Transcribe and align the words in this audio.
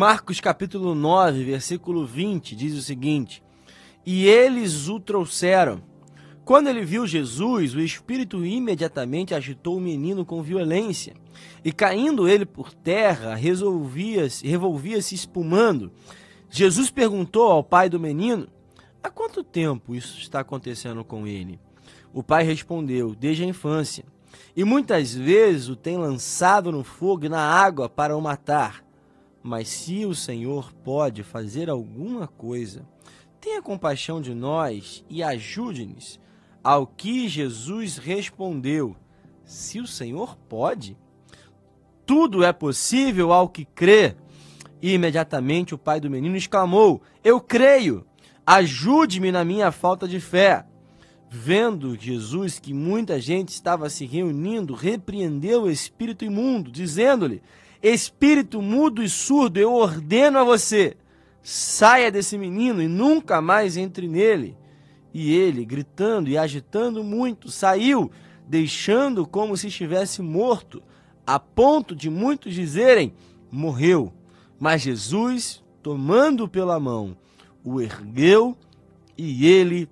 Marcos 0.00 0.40
capítulo 0.40 0.94
9, 0.94 1.44
versículo 1.44 2.06
20, 2.06 2.56
diz 2.56 2.72
o 2.72 2.80
seguinte: 2.80 3.42
E 4.06 4.26
eles 4.26 4.88
o 4.88 4.98
trouxeram. 4.98 5.82
Quando 6.42 6.68
ele 6.68 6.86
viu 6.86 7.06
Jesus, 7.06 7.74
o 7.74 7.80
espírito 7.82 8.42
imediatamente 8.42 9.34
agitou 9.34 9.76
o 9.76 9.80
menino 9.80 10.24
com 10.24 10.42
violência, 10.42 11.12
e 11.62 11.70
caindo 11.70 12.26
ele 12.26 12.46
por 12.46 12.72
terra, 12.72 13.34
resolvia-se, 13.34 14.48
revolvia-se 14.48 15.14
espumando. 15.14 15.92
Jesus 16.48 16.90
perguntou 16.90 17.52
ao 17.52 17.62
pai 17.62 17.90
do 17.90 18.00
menino: 18.00 18.48
Há 19.02 19.10
quanto 19.10 19.44
tempo 19.44 19.94
isso 19.94 20.18
está 20.18 20.40
acontecendo 20.40 21.04
com 21.04 21.26
ele? 21.26 21.60
O 22.10 22.22
pai 22.22 22.42
respondeu: 22.42 23.14
Desde 23.14 23.44
a 23.44 23.46
infância. 23.46 24.06
E 24.56 24.64
muitas 24.64 25.14
vezes 25.14 25.68
o 25.68 25.76
tem 25.76 25.98
lançado 25.98 26.72
no 26.72 26.82
fogo 26.82 27.26
e 27.26 27.28
na 27.28 27.42
água 27.42 27.86
para 27.86 28.16
o 28.16 28.22
matar. 28.22 28.88
Mas 29.42 29.68
se 29.68 30.04
o 30.04 30.14
Senhor 30.14 30.72
pode 30.84 31.22
fazer 31.22 31.70
alguma 31.70 32.26
coisa, 32.26 32.86
tenha 33.40 33.62
compaixão 33.62 34.20
de 34.20 34.34
nós 34.34 35.04
e 35.08 35.22
ajude-nos. 35.22 36.20
Ao 36.62 36.86
que 36.86 37.26
Jesus 37.26 37.96
respondeu: 37.96 38.94
Se 39.44 39.80
o 39.80 39.86
Senhor 39.86 40.36
pode, 40.48 40.96
tudo 42.04 42.44
é 42.44 42.52
possível 42.52 43.32
ao 43.32 43.48
que 43.48 43.64
crê. 43.64 44.14
E 44.82 44.92
imediatamente 44.92 45.74
o 45.74 45.78
pai 45.78 46.00
do 46.00 46.10
menino 46.10 46.36
exclamou: 46.36 47.00
Eu 47.24 47.40
creio, 47.40 48.04
ajude-me 48.44 49.32
na 49.32 49.44
minha 49.44 49.72
falta 49.72 50.06
de 50.06 50.20
fé. 50.20 50.66
Vendo 51.30 51.96
Jesus 51.96 52.58
que 52.58 52.74
muita 52.74 53.20
gente 53.20 53.50
estava 53.50 53.88
se 53.88 54.04
reunindo, 54.04 54.74
repreendeu 54.74 55.62
o 55.62 55.70
espírito 55.70 56.24
imundo, 56.24 56.70
dizendo-lhe: 56.70 57.40
Espírito 57.82 58.60
mudo 58.60 59.02
e 59.02 59.08
surdo, 59.08 59.58
eu 59.58 59.72
ordeno 59.72 60.38
a 60.38 60.44
você, 60.44 60.96
saia 61.42 62.10
desse 62.10 62.36
menino 62.36 62.82
e 62.82 62.88
nunca 62.88 63.40
mais 63.40 63.76
entre 63.76 64.06
nele. 64.06 64.56
E 65.14 65.34
ele, 65.34 65.64
gritando 65.64 66.28
e 66.28 66.36
agitando 66.36 67.02
muito, 67.02 67.50
saiu, 67.50 68.10
deixando 68.46 69.26
como 69.26 69.56
se 69.56 69.68
estivesse 69.68 70.20
morto, 70.20 70.82
a 71.26 71.38
ponto 71.38 71.96
de 71.96 72.10
muitos 72.10 72.54
dizerem: 72.54 73.14
morreu. 73.50 74.12
Mas 74.58 74.82
Jesus, 74.82 75.64
tomando 75.82 76.46
pela 76.46 76.78
mão, 76.78 77.16
o 77.64 77.80
ergueu 77.80 78.56
e 79.16 79.46
ele 79.46 79.88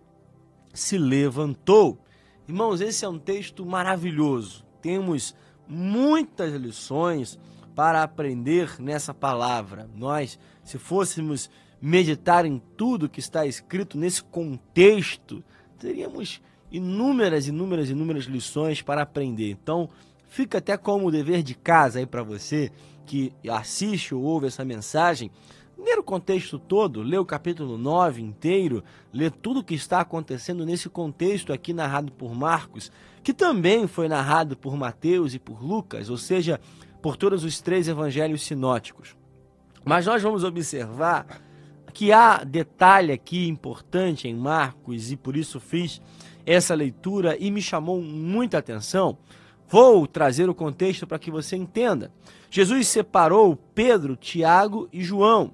se 0.74 0.98
levantou. 0.98 1.98
Irmãos, 2.46 2.80
esse 2.80 3.04
é 3.04 3.08
um 3.08 3.18
texto 3.18 3.64
maravilhoso. 3.64 4.64
Temos 4.80 5.34
muitas 5.66 6.52
lições 6.54 7.38
para 7.78 8.02
aprender 8.02 8.74
nessa 8.80 9.14
palavra. 9.14 9.88
Nós, 9.94 10.36
se 10.64 10.78
fôssemos 10.78 11.48
meditar 11.80 12.44
em 12.44 12.60
tudo 12.76 13.08
que 13.08 13.20
está 13.20 13.46
escrito 13.46 13.96
nesse 13.96 14.20
contexto, 14.20 15.44
teríamos 15.78 16.42
inúmeras, 16.72 17.46
inúmeras, 17.46 17.88
inúmeras 17.88 18.24
lições 18.24 18.82
para 18.82 19.02
aprender. 19.02 19.50
Então, 19.50 19.88
fica 20.26 20.58
até 20.58 20.76
como 20.76 21.08
dever 21.12 21.40
de 21.44 21.54
casa 21.54 22.00
aí 22.00 22.06
para 22.06 22.24
você 22.24 22.72
que 23.06 23.32
assiste 23.48 24.12
ou 24.12 24.24
ouve 24.24 24.48
essa 24.48 24.64
mensagem, 24.64 25.30
ler 25.78 26.00
o 26.00 26.02
contexto 26.02 26.58
todo, 26.58 27.00
ler 27.00 27.18
o 27.18 27.24
capítulo 27.24 27.78
9 27.78 28.20
inteiro, 28.20 28.82
ler 29.12 29.30
tudo 29.30 29.60
o 29.60 29.64
que 29.64 29.76
está 29.76 30.00
acontecendo 30.00 30.66
nesse 30.66 30.88
contexto 30.88 31.52
aqui 31.52 31.72
narrado 31.72 32.10
por 32.10 32.34
Marcos, 32.34 32.90
que 33.22 33.32
também 33.32 33.86
foi 33.86 34.08
narrado 34.08 34.56
por 34.56 34.76
Mateus 34.76 35.32
e 35.32 35.38
por 35.38 35.62
Lucas, 35.62 36.10
ou 36.10 36.16
seja, 36.16 36.60
por 37.08 37.16
todos 37.16 37.42
os 37.42 37.58
três 37.58 37.88
evangelhos 37.88 38.42
sinóticos. 38.42 39.16
Mas 39.82 40.04
nós 40.04 40.22
vamos 40.22 40.44
observar 40.44 41.40
que 41.94 42.12
há 42.12 42.44
detalhe 42.44 43.12
aqui 43.12 43.48
importante 43.48 44.28
em 44.28 44.34
Marcos 44.34 45.10
e 45.10 45.16
por 45.16 45.34
isso 45.34 45.58
fiz 45.58 46.02
essa 46.44 46.74
leitura 46.74 47.34
e 47.40 47.50
me 47.50 47.62
chamou 47.62 48.02
muita 48.02 48.58
atenção. 48.58 49.16
Vou 49.70 50.06
trazer 50.06 50.50
o 50.50 50.54
contexto 50.54 51.06
para 51.06 51.18
que 51.18 51.30
você 51.30 51.56
entenda. 51.56 52.12
Jesus 52.50 52.86
separou 52.88 53.56
Pedro, 53.56 54.14
Tiago 54.14 54.86
e 54.92 55.02
João, 55.02 55.50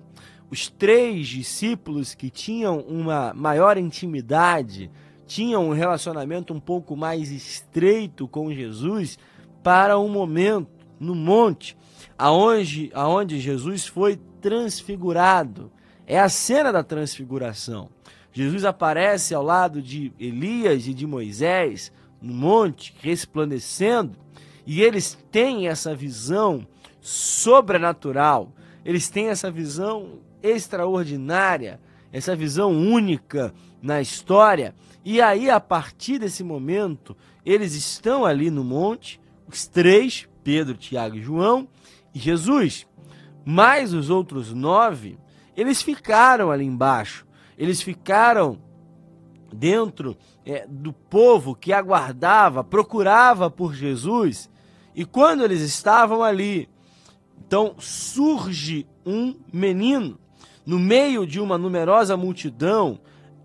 os 0.50 0.68
três 0.68 1.28
discípulos 1.28 2.16
que 2.16 2.30
tinham 2.30 2.80
uma 2.80 3.32
maior 3.32 3.78
intimidade, 3.78 4.90
tinham 5.24 5.68
um 5.68 5.72
relacionamento 5.72 6.52
um 6.52 6.58
pouco 6.58 6.96
mais 6.96 7.30
estreito 7.30 8.26
com 8.26 8.52
Jesus, 8.52 9.16
para 9.62 9.96
um 10.00 10.08
momento 10.08 10.73
no 11.04 11.14
monte, 11.14 11.76
aonde, 12.18 12.90
aonde 12.94 13.38
Jesus 13.38 13.86
foi 13.86 14.18
transfigurado. 14.40 15.70
É 16.06 16.18
a 16.18 16.28
cena 16.28 16.72
da 16.72 16.82
transfiguração. 16.82 17.88
Jesus 18.32 18.64
aparece 18.64 19.34
ao 19.34 19.42
lado 19.42 19.80
de 19.80 20.12
Elias 20.18 20.88
e 20.88 20.94
de 20.94 21.06
Moisés 21.06 21.92
no 22.20 22.34
monte, 22.34 22.94
resplandecendo, 23.00 24.18
e 24.66 24.82
eles 24.82 25.16
têm 25.30 25.68
essa 25.68 25.94
visão 25.94 26.66
sobrenatural, 27.00 28.50
eles 28.84 29.08
têm 29.08 29.28
essa 29.28 29.50
visão 29.50 30.20
extraordinária, 30.42 31.78
essa 32.10 32.34
visão 32.34 32.72
única 32.72 33.52
na 33.82 34.00
história. 34.00 34.74
E 35.04 35.20
aí, 35.20 35.50
a 35.50 35.60
partir 35.60 36.18
desse 36.18 36.42
momento, 36.42 37.16
eles 37.44 37.74
estão 37.74 38.24
ali 38.24 38.50
no 38.50 38.64
monte, 38.64 39.20
os 39.46 39.66
três, 39.66 40.26
Pedro, 40.44 40.76
Tiago 40.76 41.16
e 41.16 41.22
João, 41.22 41.66
e 42.14 42.18
Jesus. 42.18 42.86
Mais 43.44 43.92
os 43.94 44.10
outros 44.10 44.52
nove, 44.52 45.18
eles 45.56 45.82
ficaram 45.82 46.50
ali 46.50 46.64
embaixo. 46.64 47.26
Eles 47.58 47.80
ficaram 47.80 48.58
dentro 49.52 50.16
é, 50.44 50.66
do 50.68 50.92
povo 50.92 51.54
que 51.54 51.72
aguardava, 51.72 52.62
procurava 52.62 53.50
por 53.50 53.74
Jesus. 53.74 54.50
E 54.94 55.04
quando 55.04 55.42
eles 55.42 55.62
estavam 55.62 56.22
ali, 56.22 56.68
então 57.46 57.74
surge 57.78 58.86
um 59.04 59.34
menino. 59.52 60.18
No 60.66 60.78
meio 60.78 61.26
de 61.26 61.40
uma 61.40 61.58
numerosa 61.58 62.16
multidão, 62.16 62.98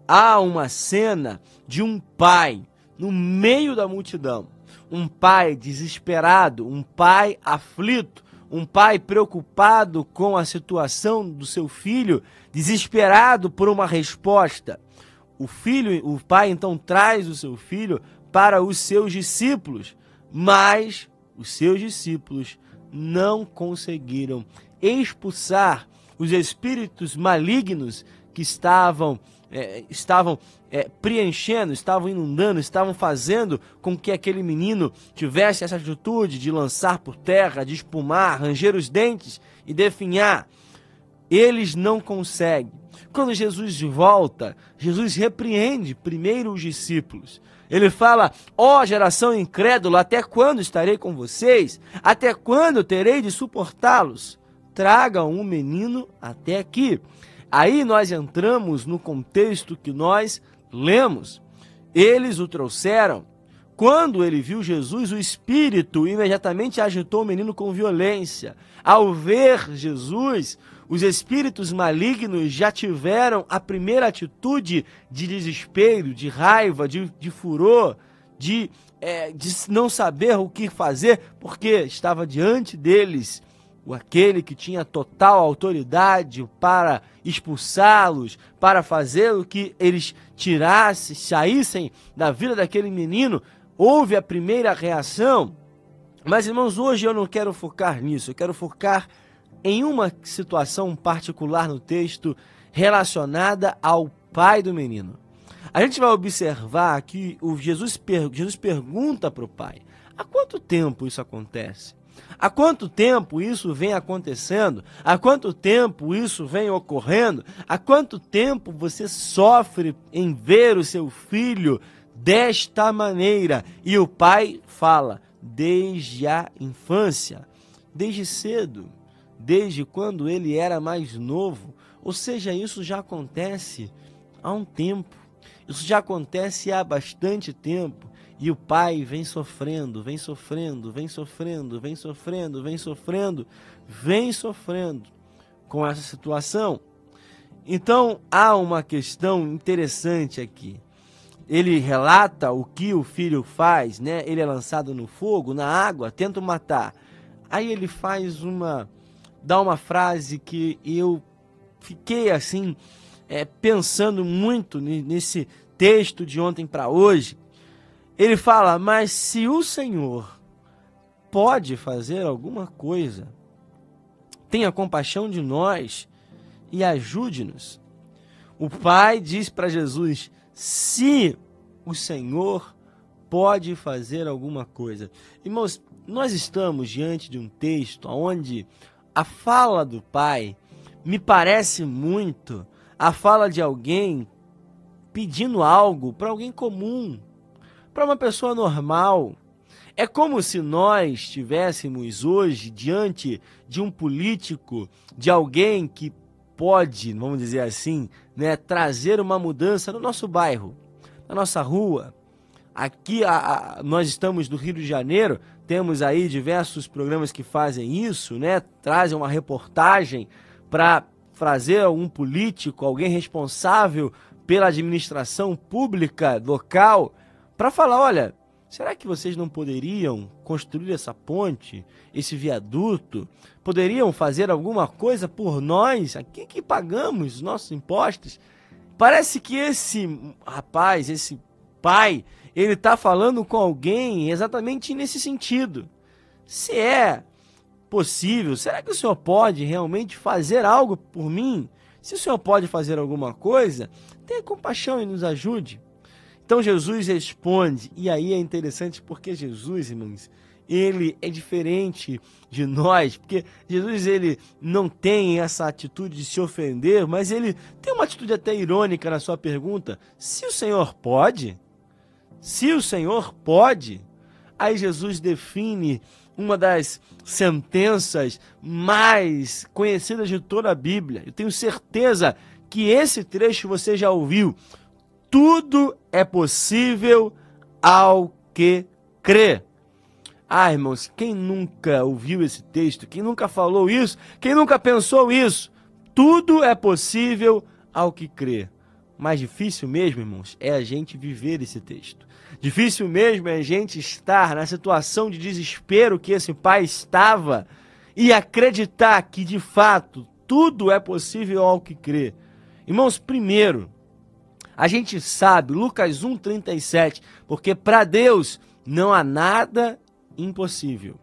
há 0.07 0.39
uma 0.39 0.69
cena 0.69 1.41
de 1.67 1.81
um 1.81 1.99
pai 1.99 2.65
no 2.97 3.11
meio 3.11 3.75
da 3.75 3.87
multidão 3.87 4.47
um 4.91 5.07
pai 5.07 5.55
desesperado, 5.55 6.67
um 6.67 6.81
pai 6.81 7.37
aflito, 7.43 8.23
um 8.51 8.65
pai 8.65 8.97
preocupado 8.97 10.03
com 10.05 10.35
a 10.35 10.45
situação 10.45 11.29
do 11.29 11.45
seu 11.45 11.67
filho, 11.67 12.23
desesperado 12.51 13.49
por 13.49 13.69
uma 13.69 13.85
resposta. 13.85 14.79
O 15.37 15.47
filho, 15.47 16.05
o 16.05 16.19
pai 16.19 16.49
então 16.49 16.77
traz 16.77 17.27
o 17.27 17.35
seu 17.35 17.55
filho 17.55 18.01
para 18.31 18.61
os 18.61 18.77
seus 18.77 19.11
discípulos, 19.11 19.95
mas 20.31 21.07
os 21.37 21.51
seus 21.51 21.79
discípulos 21.79 22.57
não 22.91 23.45
conseguiram 23.45 24.43
expulsar 24.81 25.87
os 26.17 26.31
espíritos 26.31 27.15
malignos 27.15 28.03
que 28.33 28.41
estavam 28.41 29.19
é, 29.51 29.83
estavam 29.89 30.37
é, 30.71 30.89
preenchendo, 31.01 31.73
estavam 31.73 32.09
inundando, 32.09 32.59
estavam 32.59 32.93
fazendo 32.93 33.59
com 33.81 33.97
que 33.97 34.11
aquele 34.11 34.43
menino 34.43 34.91
tivesse 35.15 35.63
essa 35.63 35.75
atitude 35.75 36.37
de 36.37 36.51
lançar 36.51 36.99
por 36.99 37.15
terra, 37.15 37.63
de 37.63 37.73
espumar, 37.73 38.41
ranger 38.41 38.75
os 38.75 38.89
dentes 38.89 39.41
e 39.65 39.73
definhar. 39.73 40.47
Eles 41.29 41.75
não 41.75 41.99
conseguem. 41.99 42.71
Quando 43.11 43.33
Jesus 43.33 43.81
volta, 43.81 44.55
Jesus 44.77 45.15
repreende 45.15 45.95
primeiro 45.95 46.53
os 46.53 46.61
discípulos. 46.61 47.41
Ele 47.69 47.89
fala: 47.89 48.31
Ó 48.57 48.81
oh, 48.81 48.85
geração 48.85 49.33
incrédula, 49.33 50.01
até 50.01 50.23
quando 50.23 50.61
estarei 50.61 50.97
com 50.97 51.15
vocês? 51.15 51.79
Até 52.03 52.33
quando 52.33 52.83
terei 52.83 53.21
de 53.21 53.31
suportá-los? 53.31 54.39
Tragam 54.73 55.31
um 55.31 55.43
menino 55.43 56.07
até 56.21 56.57
aqui. 56.57 56.99
Aí 57.51 57.83
nós 57.83 58.11
entramos 58.11 58.85
no 58.85 58.99
contexto 58.99 59.75
que 59.75 59.91
nós 59.91 60.41
lemos. 60.71 61.41
Eles 61.93 62.39
o 62.39 62.47
trouxeram. 62.47 63.25
Quando 63.75 64.25
ele 64.25 64.41
viu 64.41 64.61
Jesus, 64.61 65.11
o 65.11 65.17
espírito 65.17 66.07
imediatamente 66.07 66.81
agitou 66.81 67.23
o 67.23 67.25
menino 67.25 67.53
com 67.53 67.71
violência. 67.71 68.55
Ao 68.83 69.13
ver 69.13 69.71
Jesus, 69.71 70.57
os 70.89 71.01
espíritos 71.01 71.71
malignos 71.71 72.51
já 72.51 72.71
tiveram 72.71 73.45
a 73.47 73.59
primeira 73.59 74.07
atitude 74.07 74.85
de 75.09 75.27
desespero, 75.27 76.13
de 76.13 76.27
raiva, 76.27 76.87
de, 76.87 77.11
de 77.19 77.31
furor, 77.31 77.95
de, 78.37 78.69
é, 78.99 79.31
de 79.31 79.49
não 79.69 79.87
saber 79.87 80.37
o 80.37 80.49
que 80.49 80.69
fazer, 80.69 81.19
porque 81.39 81.83
estava 81.83 82.27
diante 82.27 82.75
deles 82.75 83.41
o 83.85 83.93
aquele 83.93 84.41
que 84.41 84.55
tinha 84.55 84.85
total 84.85 85.39
autoridade 85.39 86.47
para 86.59 87.01
expulsá-los, 87.23 88.37
para 88.59 88.83
fazer 88.83 89.33
o 89.33 89.45
que 89.45 89.75
eles 89.79 90.13
tirassem, 90.35 91.15
saíssem 91.15 91.91
da 92.15 92.31
vida 92.31 92.55
daquele 92.55 92.91
menino, 92.91 93.41
houve 93.77 94.15
a 94.15 94.21
primeira 94.21 94.73
reação. 94.73 95.55
Mas, 96.25 96.47
irmãos, 96.47 96.77
hoje 96.77 97.07
eu 97.07 97.13
não 97.13 97.25
quero 97.25 97.53
focar 97.53 98.01
nisso, 98.01 98.31
eu 98.31 98.35
quero 98.35 98.53
focar 98.53 99.07
em 99.63 99.83
uma 99.83 100.11
situação 100.23 100.95
particular 100.95 101.67
no 101.67 101.79
texto 101.79 102.35
relacionada 102.71 103.77
ao 103.81 104.09
pai 104.31 104.61
do 104.61 104.73
menino. 104.73 105.17
A 105.73 105.81
gente 105.81 105.99
vai 105.99 106.09
observar 106.09 107.01
que 107.01 107.37
o 107.41 107.55
Jesus, 107.57 107.99
Jesus 108.31 108.55
pergunta 108.55 109.29
para 109.29 109.45
o 109.45 109.47
pai: 109.47 109.81
há 110.17 110.23
quanto 110.23 110.59
tempo 110.59 111.05
isso 111.05 111.21
acontece? 111.21 111.98
Há 112.37 112.49
quanto 112.49 112.87
tempo 112.87 113.41
isso 113.41 113.73
vem 113.73 113.93
acontecendo? 113.93 114.83
Há 115.03 115.17
quanto 115.17 115.53
tempo 115.53 116.15
isso 116.15 116.45
vem 116.45 116.69
ocorrendo? 116.69 117.43
Há 117.67 117.77
quanto 117.77 118.19
tempo 118.19 118.71
você 118.71 119.07
sofre 119.07 119.95
em 120.11 120.33
ver 120.33 120.77
o 120.77 120.83
seu 120.83 121.09
filho 121.09 121.81
desta 122.15 122.93
maneira? 122.93 123.63
E 123.83 123.97
o 123.97 124.07
pai 124.07 124.61
fala: 124.65 125.21
desde 125.41 126.27
a 126.27 126.49
infância, 126.59 127.47
desde 127.93 128.25
cedo, 128.25 128.89
desde 129.37 129.85
quando 129.85 130.29
ele 130.29 130.55
era 130.55 130.79
mais 130.79 131.15
novo. 131.15 131.73
Ou 132.01 132.13
seja, 132.13 132.53
isso 132.53 132.83
já 132.83 132.99
acontece 132.99 133.91
há 134.41 134.51
um 134.51 134.65
tempo. 134.65 135.15
Isso 135.67 135.85
já 135.85 135.99
acontece 135.99 136.71
há 136.71 136.83
bastante 136.83 137.53
tempo. 137.53 138.08
E 138.39 138.49
o 138.49 138.55
pai 138.55 139.03
vem 139.03 139.25
sofrendo, 139.25 140.01
vem 140.01 140.17
sofrendo, 140.17 140.91
vem 140.93 141.09
sofrendo, 141.09 141.81
vem 141.81 141.93
sofrendo, 141.93 142.63
vem 142.63 142.77
sofrendo, 142.77 143.45
vem 143.85 144.31
sofrendo 144.31 145.09
com 145.67 145.85
essa 145.85 146.01
situação. 146.01 146.79
Então 147.65 148.21
há 148.31 148.55
uma 148.55 148.81
questão 148.81 149.45
interessante 149.51 150.39
aqui. 150.39 150.79
Ele 151.49 151.79
relata 151.79 152.51
o 152.51 152.63
que 152.63 152.93
o 152.93 153.03
filho 153.03 153.43
faz, 153.43 153.99
né? 153.99 154.23
Ele 154.25 154.39
é 154.39 154.45
lançado 154.45 154.93
no 154.93 155.05
fogo, 155.05 155.53
na 155.53 155.67
água, 155.67 156.09
tenta 156.09 156.39
matar. 156.39 156.93
Aí 157.49 157.69
ele 157.69 157.87
faz 157.87 158.41
uma 158.41 158.89
dá 159.43 159.59
uma 159.59 159.75
frase 159.75 160.39
que 160.39 160.79
eu 160.85 161.21
fiquei 161.81 162.31
assim 162.31 162.75
é, 163.27 163.43
pensando 163.43 164.23
muito 164.23 164.79
nesse 164.79 165.45
texto 165.77 166.25
de 166.25 166.39
ontem 166.39 166.65
para 166.65 166.87
hoje 166.87 167.37
ele 168.19 168.35
fala: 168.35 168.77
Mas 168.77 169.11
se 169.13 169.47
o 169.47 169.63
Senhor 169.63 170.39
pode 171.31 171.77
fazer 171.77 172.25
alguma 172.25 172.67
coisa, 172.67 173.27
tenha 174.49 174.71
compaixão 174.71 175.29
de 175.29 175.41
nós 175.41 176.07
e 176.71 176.83
ajude-nos. 176.83 177.79
O 178.59 178.69
Pai 178.69 179.21
diz 179.21 179.49
para 179.49 179.69
Jesus: 179.69 180.29
Se 180.53 181.37
o 181.85 181.95
Senhor 181.95 182.75
pode 183.29 183.75
fazer 183.75 184.27
alguma 184.27 184.65
coisa. 184.65 185.09
Irmãos, 185.45 185.81
nós 186.05 186.33
estamos 186.33 186.89
diante 186.89 187.29
de 187.29 187.37
um 187.37 187.47
texto 187.47 188.09
onde 188.09 188.67
a 189.15 189.23
fala 189.23 189.85
do 189.85 190.01
Pai 190.01 190.57
me 191.05 191.17
parece 191.17 191.85
muito 191.85 192.65
a 192.97 193.13
fala 193.13 193.49
de 193.49 193.61
alguém 193.61 194.27
pedindo 195.13 195.63
algo 195.63 196.11
para 196.11 196.29
alguém 196.29 196.51
comum, 196.51 197.19
para 197.99 198.05
uma 198.05 198.15
pessoa 198.15 198.55
normal. 198.55 199.35
É 199.93 200.07
como 200.07 200.41
se 200.41 200.61
nós 200.61 201.11
estivéssemos 201.11 202.23
hoje 202.23 202.69
diante 202.69 203.41
de 203.67 203.81
um 203.81 203.91
político, 203.91 204.87
de 205.17 205.29
alguém 205.29 205.85
que 205.85 206.13
pode, 206.55 207.11
vamos 207.11 207.39
dizer 207.39 207.59
assim, 207.59 208.07
né, 208.37 208.55
trazer 208.55 209.19
uma 209.19 209.37
mudança 209.37 209.91
no 209.91 209.99
nosso 209.99 210.29
bairro, 210.29 210.77
na 211.27 211.35
nossa 211.35 211.61
rua. 211.61 212.15
Aqui 212.73 213.21
a, 213.25 213.79
a, 213.79 213.83
nós 213.83 214.07
estamos 214.07 214.47
no 214.47 214.55
Rio 214.55 214.75
de 214.75 214.87
Janeiro, 214.87 215.37
temos 215.67 216.01
aí 216.01 216.29
diversos 216.29 216.87
programas 216.87 217.33
que 217.33 217.43
fazem 217.43 218.05
isso, 218.05 218.39
né? 218.39 218.61
Trazem 218.81 219.17
uma 219.17 219.27
reportagem 219.27 220.25
para 220.69 221.03
trazer 221.37 221.81
algum 221.81 222.07
político, 222.07 222.85
alguém 222.85 223.09
responsável 223.09 224.13
pela 224.47 224.67
administração 224.67 225.53
pública 225.53 226.41
local 226.41 227.13
para 227.59 227.69
falar: 227.69 227.99
olha, 227.99 228.33
será 228.69 228.95
que 228.95 229.05
vocês 229.05 229.35
não 229.35 229.49
poderiam 229.49 230.31
construir 230.45 230.93
essa 230.93 231.13
ponte, 231.13 231.85
esse 232.13 232.33
viaduto? 232.37 233.27
Poderiam 233.61 234.13
fazer 234.13 234.49
alguma 234.49 234.87
coisa 234.87 235.27
por 235.27 235.59
nós, 235.59 236.15
aqui 236.15 236.45
que 236.45 236.61
pagamos 236.61 237.41
nossos 237.41 237.73
impostos? 237.73 238.39
Parece 238.97 239.41
que 239.41 239.57
esse 239.57 240.33
rapaz, 240.47 241.09
esse 241.09 241.37
pai, 241.81 242.23
ele 242.55 242.73
está 242.73 242.95
falando 242.95 243.43
com 243.43 243.57
alguém 243.57 244.31
exatamente 244.31 244.93
nesse 244.93 245.19
sentido. 245.19 245.89
Se 246.45 246.77
é 246.77 247.25
possível, 247.89 248.55
será 248.55 248.81
que 248.81 248.91
o 248.91 248.95
senhor 248.95 249.17
pode 249.17 249.65
realmente 249.65 250.15
fazer 250.15 250.63
algo 250.63 250.95
por 250.95 251.29
mim? 251.29 251.67
Se 252.01 252.15
o 252.15 252.17
senhor 252.17 252.39
pode 252.39 252.67
fazer 252.67 252.97
alguma 252.97 253.33
coisa, 253.33 253.89
tenha 254.25 254.41
compaixão 254.41 255.01
e 255.01 255.05
nos 255.05 255.25
ajude. 255.25 255.81
Então 256.49 256.63
Jesus 256.63 257.05
responde, 257.05 257.91
e 257.95 258.09
aí 258.09 258.33
é 258.33 258.37
interessante 258.39 259.03
porque 259.03 259.35
Jesus, 259.35 259.91
irmãos, 259.91 260.31
ele 260.67 261.15
é 261.21 261.29
diferente 261.29 262.19
de 262.49 262.65
nós, 262.65 263.15
porque 263.17 263.45
Jesus 263.67 264.07
ele 264.07 264.39
não 264.59 264.89
tem 264.89 265.39
essa 265.39 265.67
atitude 265.67 266.17
de 266.17 266.25
se 266.25 266.41
ofender, 266.41 267.05
mas 267.05 267.29
ele 267.29 267.55
tem 267.79 267.93
uma 267.93 268.03
atitude 268.03 268.33
até 268.33 268.55
irônica 268.55 269.11
na 269.11 269.19
sua 269.19 269.37
pergunta: 269.37 269.99
se 270.17 270.43
o 270.47 270.51
Senhor 270.51 270.95
pode, 270.95 271.55
se 272.41 272.73
o 272.73 272.81
Senhor 272.81 273.31
pode, 273.31 274.01
aí 274.57 274.75
Jesus 274.75 275.19
define 275.19 276.01
uma 276.35 276.57
das 276.57 276.99
sentenças 277.23 278.39
mais 278.59 279.67
conhecidas 279.71 280.27
de 280.27 280.39
toda 280.39 280.71
a 280.71 280.75
Bíblia. 280.75 281.21
Eu 281.27 281.31
tenho 281.31 281.51
certeza 281.51 282.35
que 282.71 282.89
esse 282.89 283.23
trecho 283.23 283.67
você 283.67 283.95
já 283.95 284.09
ouviu 284.09 284.55
tudo 285.29 285.95
é 286.11 286.23
possível 286.23 287.33
ao 287.81 288.33
que 288.53 288.85
crê. 289.21 289.61
Ah, 290.47 290.71
irmãos, 290.71 291.11
quem 291.15 291.35
nunca 291.35 292.03
ouviu 292.03 292.41
esse 292.41 292.63
texto, 292.63 293.05
quem 293.05 293.21
nunca 293.21 293.47
falou 293.47 293.89
isso, 293.89 294.17
quem 294.39 294.55
nunca 294.55 294.79
pensou 294.79 295.31
isso? 295.31 295.71
Tudo 296.15 296.63
é 296.63 296.73
possível 296.73 297.63
ao 297.93 298.11
que 298.11 298.27
crê. 298.27 298.67
Mais 299.17 299.39
difícil 299.39 299.87
mesmo, 299.87 300.21
irmãos, 300.21 300.57
é 300.59 300.71
a 300.71 300.81
gente 300.81 301.17
viver 301.17 301.61
esse 301.61 301.79
texto. 301.79 302.25
Difícil 302.59 303.07
mesmo 303.07 303.47
é 303.47 303.57
a 303.57 303.61
gente 303.61 303.99
estar 303.99 304.55
na 304.55 304.65
situação 304.65 305.29
de 305.29 305.37
desespero 305.37 306.19
que 306.19 306.31
esse 306.31 306.53
pai 306.53 306.83
estava 306.83 307.67
e 308.15 308.33
acreditar 308.33 309.21
que 309.21 309.43
de 309.43 309.59
fato 309.59 310.27
tudo 310.47 310.89
é 310.89 310.99
possível 310.99 311.63
ao 311.63 311.79
que 311.79 311.93
crê. 311.93 312.33
Irmãos, 312.87 313.19
primeiro, 313.19 313.89
a 314.79 314.87
gente 314.87 315.19
sabe, 315.19 315.73
Lucas 315.73 316.23
1,37, 316.23 317.21
porque 317.45 317.75
para 317.75 318.05
Deus 318.05 318.61
não 318.85 319.13
há 319.13 319.25
nada 319.25 319.99
impossível. 320.37 321.19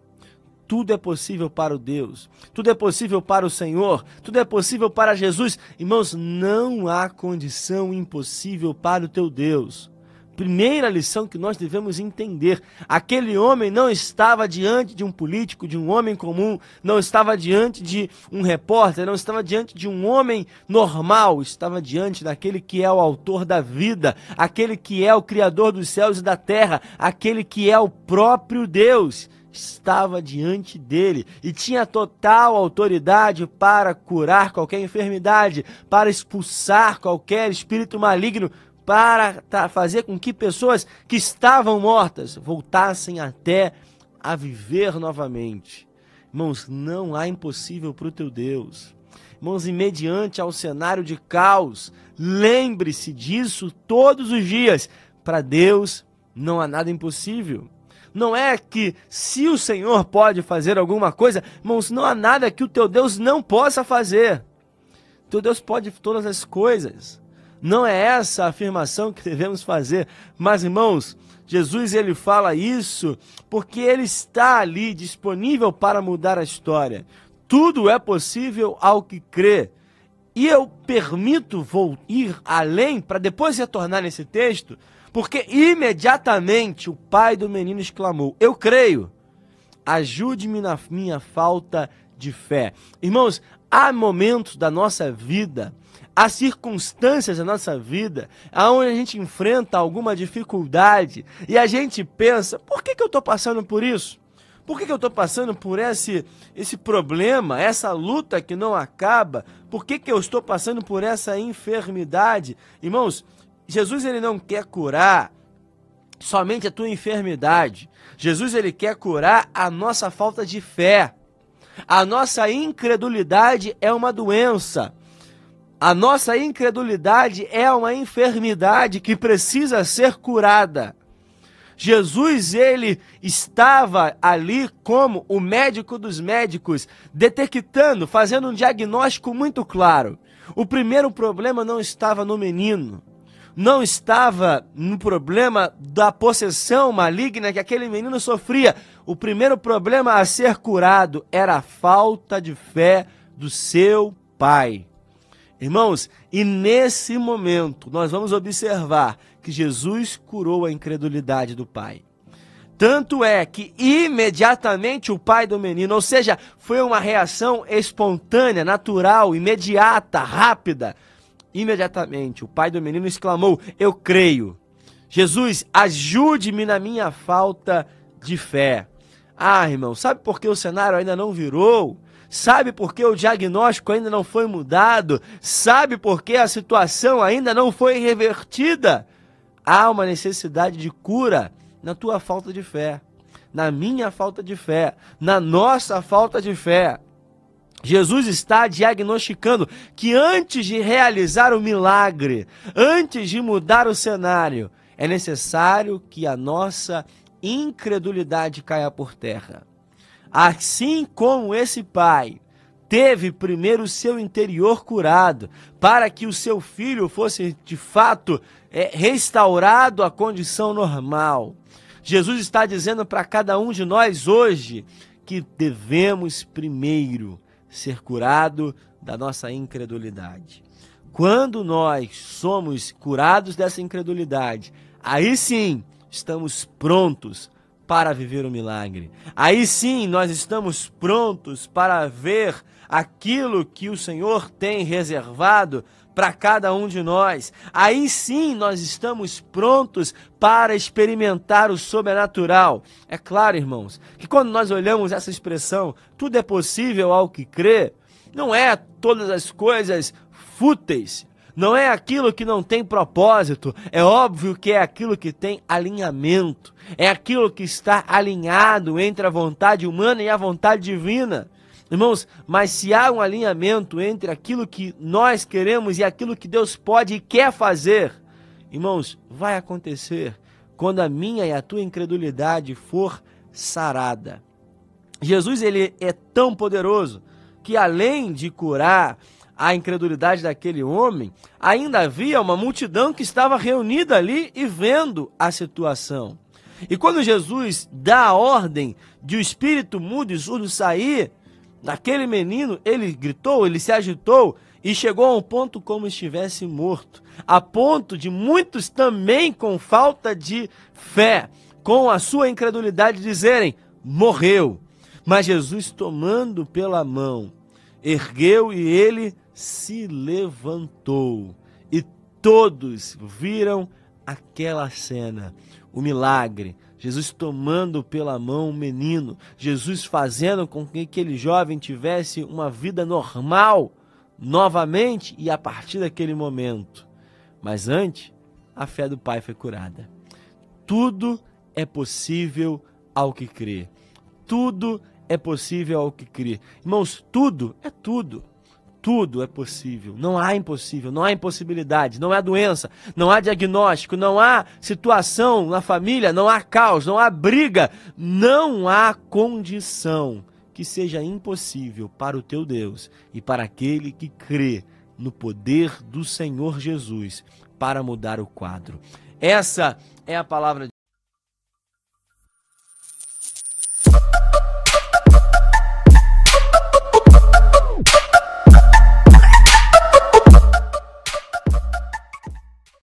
Tudo 0.68 0.92
é 0.92 0.98
possível 0.98 1.48
para 1.48 1.74
o 1.74 1.78
Deus, 1.78 2.28
tudo 2.52 2.68
é 2.68 2.74
possível 2.74 3.22
para 3.22 3.46
o 3.46 3.50
Senhor, 3.50 4.04
tudo 4.22 4.38
é 4.38 4.44
possível 4.44 4.90
para 4.90 5.14
Jesus. 5.14 5.58
Irmãos, 5.78 6.12
não 6.12 6.86
há 6.86 7.08
condição 7.08 7.94
impossível 7.94 8.74
para 8.74 9.06
o 9.06 9.08
teu 9.08 9.30
Deus 9.30 9.90
primeira 10.36 10.88
lição 10.90 11.26
que 11.26 11.38
nós 11.38 11.56
devemos 11.56 11.98
entender: 11.98 12.62
aquele 12.86 13.36
homem 13.38 13.70
não 13.70 13.90
estava 13.90 14.46
diante 14.46 14.94
de 14.94 15.02
um 15.02 15.10
político, 15.10 15.66
de 15.66 15.76
um 15.76 15.90
homem 15.90 16.14
comum, 16.14 16.58
não 16.84 16.98
estava 16.98 17.36
diante 17.36 17.82
de 17.82 18.10
um 18.30 18.42
repórter, 18.42 19.06
não 19.06 19.14
estava 19.14 19.42
diante 19.42 19.74
de 19.74 19.88
um 19.88 20.06
homem 20.06 20.46
normal, 20.68 21.40
estava 21.40 21.80
diante 21.80 22.22
daquele 22.22 22.60
que 22.60 22.82
é 22.82 22.92
o 22.92 23.00
autor 23.00 23.44
da 23.44 23.60
vida, 23.60 24.14
aquele 24.36 24.76
que 24.76 25.04
é 25.04 25.14
o 25.14 25.22
criador 25.22 25.72
dos 25.72 25.88
céus 25.88 26.18
e 26.18 26.22
da 26.22 26.36
terra, 26.36 26.82
aquele 26.98 27.42
que 27.42 27.70
é 27.70 27.78
o 27.78 27.88
próprio 27.88 28.66
Deus. 28.66 29.28
Estava 29.50 30.20
diante 30.20 30.78
dele 30.78 31.24
e 31.42 31.50
tinha 31.50 31.86
total 31.86 32.54
autoridade 32.54 33.46
para 33.46 33.94
curar 33.94 34.52
qualquer 34.52 34.80
enfermidade, 34.80 35.64
para 35.88 36.10
expulsar 36.10 37.00
qualquer 37.00 37.50
espírito 37.50 37.98
maligno, 37.98 38.50
para 38.86 39.68
fazer 39.68 40.04
com 40.04 40.16
que 40.16 40.32
pessoas 40.32 40.86
que 41.08 41.16
estavam 41.16 41.80
mortas 41.80 42.36
voltassem 42.36 43.18
até 43.18 43.72
a 44.20 44.36
viver 44.36 44.94
novamente. 44.94 45.88
Irmãos, 46.32 46.68
não 46.68 47.16
há 47.16 47.26
impossível 47.26 47.92
para 47.92 48.06
o 48.06 48.12
teu 48.12 48.30
Deus. 48.30 48.94
Irmãos, 49.34 49.66
e 49.66 49.72
mediante 49.72 50.40
ao 50.40 50.52
cenário 50.52 51.02
de 51.02 51.16
caos, 51.16 51.92
lembre-se 52.16 53.12
disso 53.12 53.72
todos 53.86 54.30
os 54.30 54.44
dias. 54.44 54.88
Para 55.24 55.40
Deus 55.40 56.04
não 56.34 56.60
há 56.60 56.68
nada 56.68 56.90
impossível. 56.90 57.68
Não 58.14 58.34
é 58.34 58.56
que 58.56 58.94
se 59.08 59.48
o 59.48 59.58
Senhor 59.58 60.04
pode 60.04 60.42
fazer 60.42 60.78
alguma 60.78 61.10
coisa, 61.10 61.42
irmãos, 61.58 61.90
não 61.90 62.04
há 62.04 62.14
nada 62.14 62.50
que 62.50 62.62
o 62.64 62.68
teu 62.68 62.88
Deus 62.88 63.18
não 63.18 63.42
possa 63.42 63.82
fazer. 63.82 64.44
Teu 65.28 65.42
Deus 65.42 65.60
pode 65.60 65.90
todas 65.90 66.24
as 66.24 66.44
coisas. 66.44 67.20
Não 67.60 67.86
é 67.86 67.96
essa 67.96 68.44
a 68.44 68.48
afirmação 68.48 69.12
que 69.12 69.22
devemos 69.22 69.62
fazer, 69.62 70.06
mas 70.36 70.64
irmãos, 70.64 71.16
Jesus 71.46 71.94
ele 71.94 72.14
fala 72.14 72.54
isso 72.54 73.16
porque 73.48 73.80
ele 73.80 74.02
está 74.02 74.58
ali 74.58 74.92
disponível 74.92 75.72
para 75.72 76.02
mudar 76.02 76.38
a 76.38 76.42
história. 76.42 77.06
Tudo 77.46 77.88
é 77.88 77.98
possível 77.98 78.76
ao 78.80 79.02
que 79.02 79.20
crê. 79.20 79.70
E 80.34 80.46
eu 80.46 80.66
permito 80.66 81.62
vou 81.62 81.96
ir 82.08 82.36
além 82.44 83.00
para 83.00 83.18
depois 83.18 83.56
retornar 83.56 84.02
nesse 84.02 84.24
texto, 84.24 84.76
porque 85.12 85.46
imediatamente 85.48 86.90
o 86.90 86.94
pai 86.94 87.36
do 87.36 87.48
menino 87.48 87.80
exclamou: 87.80 88.36
Eu 88.38 88.54
creio, 88.54 89.10
ajude-me 89.86 90.60
na 90.60 90.78
minha 90.90 91.18
falta 91.18 91.88
de 92.18 92.32
fé. 92.32 92.74
Irmãos, 93.00 93.40
há 93.70 93.92
momentos 93.92 94.56
da 94.56 94.70
nossa 94.70 95.10
vida, 95.10 95.74
há 96.14 96.28
circunstâncias 96.28 97.38
da 97.38 97.44
nossa 97.44 97.78
vida, 97.78 98.28
onde 98.54 98.90
a 98.90 98.94
gente 98.94 99.18
enfrenta 99.18 99.78
alguma 99.78 100.16
dificuldade 100.16 101.24
e 101.48 101.58
a 101.58 101.66
gente 101.66 102.04
pensa: 102.04 102.58
por 102.58 102.82
que, 102.82 102.94
que 102.94 103.02
eu 103.02 103.06
estou 103.06 103.22
passando 103.22 103.62
por 103.62 103.82
isso? 103.82 104.18
Por 104.66 104.78
que, 104.78 104.86
que 104.86 104.90
eu 104.90 104.96
estou 104.96 105.10
passando 105.10 105.54
por 105.54 105.78
esse, 105.78 106.24
esse 106.54 106.76
problema, 106.76 107.60
essa 107.60 107.92
luta 107.92 108.40
que 108.40 108.56
não 108.56 108.74
acaba? 108.74 109.44
Por 109.70 109.86
que, 109.86 109.96
que 109.96 110.10
eu 110.10 110.18
estou 110.18 110.42
passando 110.42 110.84
por 110.84 111.04
essa 111.04 111.38
enfermidade? 111.38 112.56
Irmãos, 112.82 113.24
Jesus 113.68 114.04
ele 114.04 114.20
não 114.20 114.40
quer 114.40 114.64
curar 114.64 115.32
somente 116.18 116.66
a 116.66 116.70
tua 116.70 116.88
enfermidade. 116.88 117.88
Jesus 118.16 118.54
ele 118.54 118.72
quer 118.72 118.96
curar 118.96 119.48
a 119.54 119.70
nossa 119.70 120.10
falta 120.10 120.44
de 120.44 120.60
fé. 120.60 121.14
A 121.86 122.04
nossa 122.04 122.48
incredulidade 122.50 123.76
é 123.80 123.92
uma 123.92 124.12
doença. 124.12 124.94
A 125.80 125.94
nossa 125.94 126.36
incredulidade 126.36 127.46
é 127.50 127.70
uma 127.70 127.92
enfermidade 127.92 129.00
que 129.00 129.16
precisa 129.16 129.84
ser 129.84 130.14
curada. 130.16 130.96
Jesus 131.76 132.54
ele 132.54 132.98
estava 133.22 134.16
ali 134.22 134.70
como 134.82 135.26
o 135.28 135.38
médico 135.38 135.98
dos 135.98 136.18
médicos, 136.18 136.88
detectando, 137.12 138.06
fazendo 138.06 138.48
um 138.48 138.54
diagnóstico 138.54 139.34
muito 139.34 139.64
claro. 139.64 140.18
O 140.54 140.64
primeiro 140.64 141.10
problema 141.10 141.64
não 141.64 141.78
estava 141.78 142.24
no 142.24 142.38
menino, 142.38 143.02
não 143.56 143.82
estava 143.82 144.66
no 144.74 144.98
problema 144.98 145.72
da 145.80 146.12
possessão 146.12 146.92
maligna 146.92 147.54
que 147.54 147.58
aquele 147.58 147.88
menino 147.88 148.20
sofria. 148.20 148.76
O 149.06 149.16
primeiro 149.16 149.56
problema 149.56 150.14
a 150.14 150.24
ser 150.26 150.58
curado 150.58 151.24
era 151.32 151.56
a 151.56 151.62
falta 151.62 152.38
de 152.38 152.54
fé 152.54 153.06
do 153.34 153.48
seu 153.48 154.14
pai. 154.36 154.86
Irmãos, 155.58 156.10
e 156.30 156.44
nesse 156.44 157.16
momento 157.16 157.88
nós 157.90 158.10
vamos 158.10 158.30
observar 158.30 159.16
que 159.42 159.50
Jesus 159.50 160.20
curou 160.26 160.66
a 160.66 160.72
incredulidade 160.72 161.54
do 161.54 161.64
pai. 161.64 162.02
Tanto 162.76 163.24
é 163.24 163.46
que 163.46 163.72
imediatamente 163.78 165.10
o 165.10 165.18
pai 165.18 165.46
do 165.46 165.58
menino, 165.58 165.94
ou 165.94 166.02
seja, 166.02 166.38
foi 166.58 166.82
uma 166.82 167.00
reação 167.00 167.64
espontânea, 167.66 168.66
natural, 168.66 169.34
imediata, 169.34 170.18
rápida. 170.18 170.94
Imediatamente 171.56 172.44
o 172.44 172.48
pai 172.48 172.70
do 172.70 172.82
menino 172.82 173.06
exclamou: 173.06 173.58
Eu 173.78 173.90
creio. 173.94 174.58
Jesus, 175.08 175.64
ajude-me 175.72 176.66
na 176.66 176.78
minha 176.78 177.10
falta 177.10 177.86
de 178.22 178.36
fé. 178.36 178.86
Ah, 179.34 179.68
irmão, 179.70 179.94
sabe 179.94 180.20
por 180.20 180.38
que 180.38 180.48
o 180.48 180.54
cenário 180.54 180.98
ainda 180.98 181.16
não 181.16 181.32
virou? 181.32 181.98
Sabe 182.28 182.72
por 182.72 182.92
que 182.92 183.02
o 183.02 183.14
diagnóstico 183.14 183.92
ainda 183.92 184.10
não 184.10 184.22
foi 184.22 184.46
mudado? 184.46 185.22
Sabe 185.40 185.96
por 185.96 186.22
que 186.22 186.36
a 186.36 186.46
situação 186.46 187.22
ainda 187.22 187.54
não 187.54 187.72
foi 187.72 188.00
revertida? 188.00 189.06
Há 189.64 189.88
uma 189.90 190.04
necessidade 190.04 190.76
de 190.76 190.90
cura 190.90 191.50
na 191.82 191.94
tua 191.94 192.20
falta 192.20 192.52
de 192.52 192.62
fé, 192.62 193.00
na 193.54 193.70
minha 193.70 194.10
falta 194.10 194.42
de 194.42 194.56
fé, 194.56 194.94
na 195.18 195.40
nossa 195.40 196.02
falta 196.02 196.42
de 196.42 196.54
fé. 196.54 197.00
Jesus 197.82 198.26
está 198.26 198.66
diagnosticando 198.66 199.68
que 199.94 200.14
antes 200.14 200.66
de 200.66 200.80
realizar 200.80 201.52
o 201.52 201.60
milagre, 201.60 202.46
antes 202.74 203.30
de 203.30 203.40
mudar 203.40 203.86
o 203.86 203.94
cenário, 203.94 204.70
é 204.96 205.06
necessário 205.06 206.00
que 206.10 206.26
a 206.26 206.36
nossa 206.36 207.04
incredulidade 207.42 208.62
caia 208.62 208.90
por 208.90 209.14
terra. 209.14 209.66
Assim 210.32 211.06
como 211.14 211.54
esse 211.54 211.82
pai 211.82 212.40
teve 212.88 213.32
primeiro 213.32 213.84
o 213.84 213.88
seu 213.88 214.18
interior 214.18 214.84
curado, 214.84 215.50
para 215.80 216.08
que 216.08 216.26
o 216.26 216.32
seu 216.32 216.60
filho 216.60 217.08
fosse 217.08 217.56
de 217.64 217.76
fato 217.76 218.40
é, 218.70 218.90
restaurado 218.92 220.02
à 220.02 220.10
condição 220.10 220.72
normal. 220.72 221.54
Jesus 222.02 222.40
está 222.40 222.64
dizendo 222.64 223.04
para 223.04 223.24
cada 223.24 223.58
um 223.58 223.72
de 223.72 223.84
nós 223.84 224.28
hoje 224.28 224.84
que 225.24 225.44
devemos 225.58 226.44
primeiro 226.44 227.40
ser 227.76 228.02
curado 228.02 228.74
da 229.00 229.16
nossa 229.16 229.50
incredulidade. 229.50 230.62
Quando 231.12 231.64
nós 231.64 232.16
somos 232.16 232.92
curados 232.92 233.56
dessa 233.56 233.80
incredulidade, 233.80 234.72
aí 235.02 235.36
sim 235.36 235.84
estamos 236.10 236.64
prontos 236.78 237.50
para 237.86 238.12
viver 238.12 238.44
o 238.44 238.50
milagre. 238.50 239.10
Aí 239.34 239.66
sim 239.66 240.06
nós 240.06 240.30
estamos 240.30 240.88
prontos 240.88 241.66
para 241.66 242.06
ver 242.08 242.54
aquilo 242.88 243.64
que 243.64 243.88
o 243.88 243.96
Senhor 243.96 244.50
tem 244.50 244.84
reservado 244.84 245.84
para 246.16 246.32
cada 246.32 246.72
um 246.72 246.88
de 246.88 247.02
nós. 247.02 247.52
Aí 247.74 248.08
sim 248.08 248.54
nós 248.54 248.80
estamos 248.80 249.38
prontos 249.38 250.14
para 250.40 250.74
experimentar 250.74 251.70
o 251.70 251.76
sobrenatural. 251.76 252.82
É 253.06 253.18
claro, 253.18 253.58
irmãos, 253.58 254.00
que 254.16 254.26
quando 254.26 254.50
nós 254.50 254.70
olhamos 254.70 255.12
essa 255.12 255.28
expressão, 255.28 255.94
tudo 256.16 256.38
é 256.38 256.42
possível 256.42 257.12
ao 257.12 257.28
que 257.28 257.44
crê, 257.44 257.92
não 258.34 258.54
é 258.54 258.74
todas 258.76 259.28
as 259.28 259.50
coisas 259.52 260.14
fúteis, 260.30 261.26
não 261.54 261.76
é 261.76 261.90
aquilo 261.90 262.32
que 262.32 262.46
não 262.46 262.62
tem 262.62 262.82
propósito, 262.82 263.74
é 263.92 264.02
óbvio 264.02 264.56
que 264.56 264.72
é 264.72 264.80
aquilo 264.80 265.18
que 265.18 265.34
tem 265.34 265.60
alinhamento, 265.68 266.72
é 266.96 267.10
aquilo 267.10 267.50
que 267.50 267.62
está 267.62 268.02
alinhado 268.08 268.98
entre 268.98 269.26
a 269.26 269.30
vontade 269.30 269.86
humana 269.86 270.22
e 270.22 270.30
a 270.30 270.36
vontade 270.38 270.82
divina. 270.82 271.50
Irmãos, 271.90 272.26
mas 272.46 272.70
se 272.70 272.92
há 272.92 273.12
um 273.12 273.20
alinhamento 273.20 274.00
entre 274.00 274.30
aquilo 274.30 274.66
que 274.66 274.94
nós 274.98 275.44
queremos 275.44 275.98
e 275.98 276.04
aquilo 276.04 276.36
que 276.36 276.48
Deus 276.48 276.74
pode 276.74 277.14
e 277.14 277.20
quer 277.20 277.52
fazer, 277.52 278.12
irmãos, 278.72 279.16
vai 279.30 279.56
acontecer 279.56 280.36
quando 280.76 281.00
a 281.00 281.08
minha 281.08 281.46
e 281.46 281.52
a 281.52 281.62
tua 281.62 281.80
incredulidade 281.80 282.74
for 282.74 283.22
sarada. 283.52 284.42
Jesus 285.22 285.62
ele 285.62 285.94
é 286.00 286.12
tão 286.12 286.54
poderoso 286.54 287.22
que 287.62 287.76
além 287.76 288.32
de 288.32 288.50
curar 288.50 289.16
a 289.56 289.74
incredulidade 289.74 290.42
daquele 290.42 290.82
homem, 290.82 291.32
ainda 291.58 292.00
havia 292.00 292.40
uma 292.40 292.56
multidão 292.56 293.12
que 293.12 293.22
estava 293.22 293.56
reunida 293.56 294.16
ali 294.16 294.52
e 294.54 294.66
vendo 294.66 295.32
a 295.38 295.50
situação. 295.50 296.38
E 296.90 296.96
quando 296.96 297.22
Jesus 297.22 297.88
dá 297.90 298.26
a 298.26 298.34
ordem 298.34 298.94
de 299.22 299.36
o 299.36 299.40
espírito 299.40 299.98
mudo 299.98 300.32
e 300.32 300.38
surdo 300.38 300.68
sair 300.68 301.32
daquele 301.82 302.26
menino, 302.26 302.80
ele 302.84 303.12
gritou, 303.12 303.66
ele 303.66 303.78
se 303.78 303.92
agitou 303.92 304.56
e 304.82 304.94
chegou 304.94 305.24
a 305.26 305.36
um 305.36 305.42
ponto 305.42 305.80
como 305.80 306.06
estivesse 306.06 306.66
morto, 306.66 307.22
a 307.46 307.60
ponto 307.60 308.16
de 308.16 308.30
muitos 308.30 308.88
também 308.88 309.52
com 309.52 309.78
falta 309.78 310.34
de 310.34 310.70
fé, 310.92 311.48
com 311.82 312.10
a 312.10 312.18
sua 312.18 312.48
incredulidade 312.48 313.20
dizerem: 313.22 313.74
morreu. 314.04 314.80
Mas 315.24 315.46
Jesus 315.46 315.90
tomando 315.90 316.64
pela 316.64 317.02
mão, 317.02 317.52
ergueu 318.02 318.72
e 318.72 318.78
ele 318.78 319.34
se 319.52 320.06
levantou 320.06 321.52
e 321.90 322.04
todos 322.40 323.18
viram 323.20 323.88
aquela 324.26 324.90
cena, 324.90 325.54
o 325.92 326.02
milagre. 326.02 326.76
Jesus 326.98 327.30
tomando 327.30 328.02
pela 328.02 328.38
mão 328.38 328.70
o 328.70 328.72
menino, 328.72 329.36
Jesus 329.56 330.04
fazendo 330.04 330.66
com 330.66 330.86
que 330.86 331.00
aquele 331.00 331.36
jovem 331.36 331.78
tivesse 331.78 332.42
uma 332.42 332.70
vida 332.70 333.04
normal 333.04 333.92
novamente 334.38 335.34
e 335.38 335.50
a 335.50 335.58
partir 335.58 336.00
daquele 336.00 336.34
momento. 336.34 337.06
Mas 337.62 337.88
antes, 337.88 338.32
a 338.74 338.86
fé 338.86 339.08
do 339.08 339.18
pai 339.18 339.40
foi 339.40 339.54
curada. 339.54 340.08
Tudo 340.86 341.38
é 341.74 341.84
possível 341.84 342.82
ao 343.14 343.32
que 343.32 343.46
crê. 343.46 343.88
Tudo 344.46 345.00
é 345.28 345.36
possível 345.36 346.00
ao 346.00 346.12
que 346.12 346.24
crê. 346.24 346.60
Irmãos, 346.80 347.24
tudo 347.30 347.76
é 347.82 347.90
tudo 347.90 348.42
tudo 349.06 349.40
é 349.40 349.46
possível. 349.46 350.16
Não 350.18 350.36
há 350.36 350.56
impossível, 350.56 351.12
não 351.12 351.22
há 351.22 351.30
impossibilidade, 351.30 352.18
não 352.18 352.32
há 352.32 352.40
doença, 352.40 352.90
não 353.14 353.30
há 353.30 353.38
diagnóstico, 353.38 354.16
não 354.16 354.40
há 354.40 354.66
situação 354.80 355.68
na 355.68 355.80
família, 355.80 356.32
não 356.32 356.48
há 356.48 356.60
caos, 356.60 357.06
não 357.06 357.16
há 357.16 357.30
briga, 357.30 357.88
não 358.18 358.88
há 358.88 359.14
condição 359.14 360.44
que 360.74 360.84
seja 360.84 361.22
impossível 361.22 362.08
para 362.08 362.36
o 362.36 362.42
teu 362.42 362.66
Deus 362.66 363.08
e 363.32 363.40
para 363.40 363.62
aquele 363.62 364.10
que 364.10 364.28
crê 364.28 364.82
no 365.16 365.30
poder 365.30 366.02
do 366.02 366.24
Senhor 366.24 366.80
Jesus 366.80 367.44
para 367.78 368.02
mudar 368.02 368.40
o 368.40 368.46
quadro. 368.46 368.98
Essa 369.40 369.96
é 370.26 370.36
a 370.36 370.42
palavra 370.42 370.88